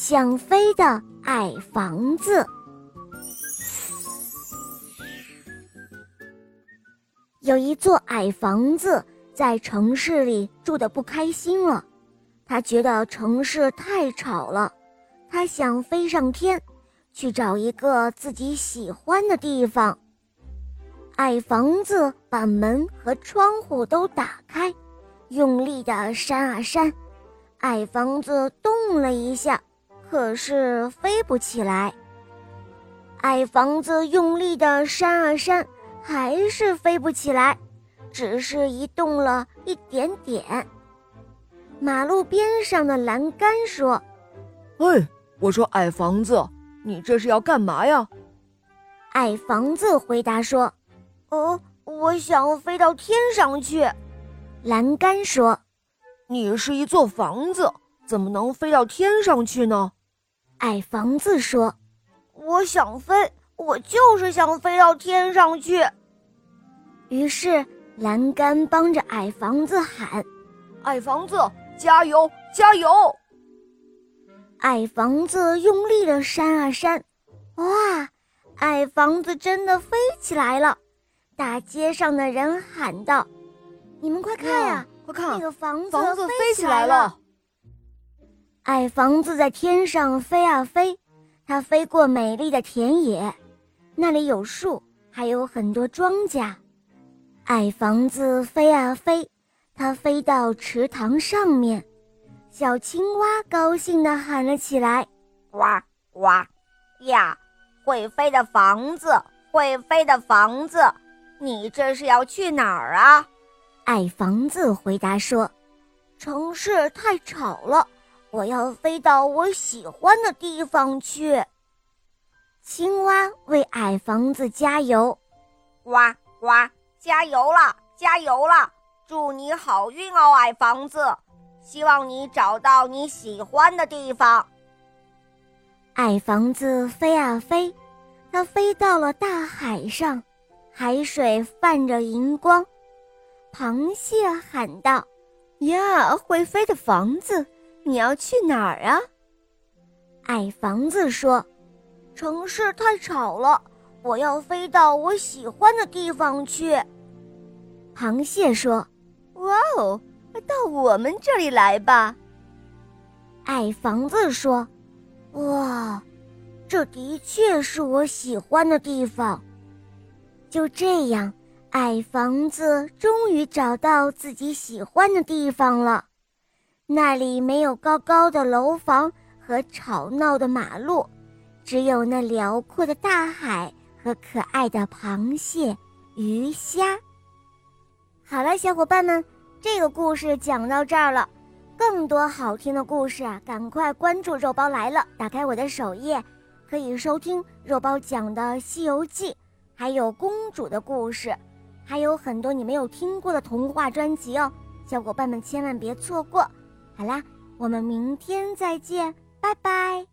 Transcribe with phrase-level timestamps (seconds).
[0.00, 2.46] 想飞的矮房子。
[7.40, 11.84] 有一座矮房子在城市里住的不开心了，
[12.46, 14.72] 他觉得城市太吵了，
[15.28, 16.62] 他想飞上天，
[17.12, 19.98] 去找一个自己喜欢的地方。
[21.16, 24.72] 矮房子把门和窗户都打开，
[25.30, 26.92] 用力的扇啊扇，
[27.58, 29.60] 矮房子动了一下，
[30.10, 31.92] 可是飞不起来。
[33.22, 35.66] 矮房子用力的扇啊扇，
[36.02, 37.58] 还是飞不起来，
[38.10, 40.66] 只是移动了一点点。
[41.80, 44.02] 马路边上的栏杆说
[44.78, 45.08] ：“哎，
[45.40, 46.48] 我说矮房子，
[46.84, 48.08] 你这是要干嘛呀？”
[49.14, 50.72] 矮房子回答说。
[51.30, 53.86] 哦，我想飞到天上去。
[54.62, 55.60] 栏杆说
[56.26, 57.70] ：“你是一座房子，
[58.06, 59.92] 怎么能飞到天上去呢？”
[60.58, 61.74] 矮房子说
[62.34, 63.14] ：“我想飞，
[63.56, 65.82] 我就是想飞到天上去。”
[67.08, 67.64] 于是
[67.96, 70.24] 栏杆帮着矮房子喊
[70.84, 71.36] ：“矮房子，
[71.78, 72.88] 加油，加油！”
[74.60, 77.04] 矮房子用力的扇啊扇，
[77.54, 78.08] 哇，
[78.56, 80.76] 矮房子真的飞起来了。
[81.36, 83.24] 大街上的人喊道
[84.02, 87.16] ：“你们快看呀，快看，那个房子房子飞起来了！”
[88.68, 90.98] 矮房子在天上飞啊飞，
[91.46, 93.32] 它飞过美丽的田野，
[93.94, 96.54] 那里有树，还有很多庄稼。
[97.44, 99.26] 矮房子飞啊飞，
[99.74, 101.82] 它飞到池塘上面，
[102.50, 105.06] 小青蛙高兴地喊了起来
[105.50, 105.60] ：“呱
[106.12, 106.26] 呱
[107.06, 107.34] 呀！
[107.86, 109.18] 会飞的房子，
[109.50, 110.78] 会飞的房子！”
[111.40, 113.26] 你这是要去哪儿啊？
[113.84, 115.50] 矮房子回答说
[116.20, 117.88] ：“城市太吵了，
[118.30, 121.44] 我要飞到我喜欢的地方去。”
[122.62, 125.18] 青蛙为矮房子加油
[125.82, 125.92] ：“呱
[126.38, 126.48] 呱，
[126.98, 128.72] 加油了，加油了！
[129.06, 131.16] 祝你好运哦，矮房子！
[131.62, 134.46] 希望你找到你喜欢的地方。”
[135.94, 137.74] 矮房子飞啊飞，
[138.30, 140.22] 它飞到了大海上。
[140.70, 142.64] 海水泛着银光，
[143.52, 145.04] 螃蟹喊道
[145.58, 147.44] ：“呀，会飞的房子，
[147.88, 149.00] 你要去哪儿啊？”
[150.28, 151.44] 矮房子说
[152.14, 153.62] ：“城市太吵了，
[154.02, 156.78] 我要飞到我喜欢的地方去。”
[157.96, 158.86] 螃蟹说
[159.34, 160.00] ：“哇哦，
[160.46, 162.14] 到我们这里来吧。”
[163.46, 164.68] 矮房子说
[165.32, 166.02] ：“哇，
[166.68, 169.42] 这的确是我喜欢的地方。”
[170.50, 171.32] 就这样，
[171.70, 176.04] 矮房子终于找到自己喜欢的地方了。
[176.90, 181.06] 那里没有高高的楼房和吵闹的马路，
[181.62, 183.70] 只有那辽阔的大海
[184.02, 185.76] 和可爱的螃蟹、
[186.16, 186.98] 鱼虾。
[188.24, 189.22] 好了，小伙伴们，
[189.60, 191.28] 这个故事讲到这儿了。
[191.76, 196.24] 更多好听的故事啊，赶快关注“肉包来了”，打开我的首页，
[196.70, 199.30] 可以收听肉包讲的《西游记》。
[199.74, 201.36] 还有公主的故事，
[201.84, 204.50] 还有很多你没有听过的童话专辑哦，
[204.86, 206.50] 小伙伴们千万别错过。
[206.98, 207.22] 好啦，
[207.58, 210.04] 我们明天再见，拜拜。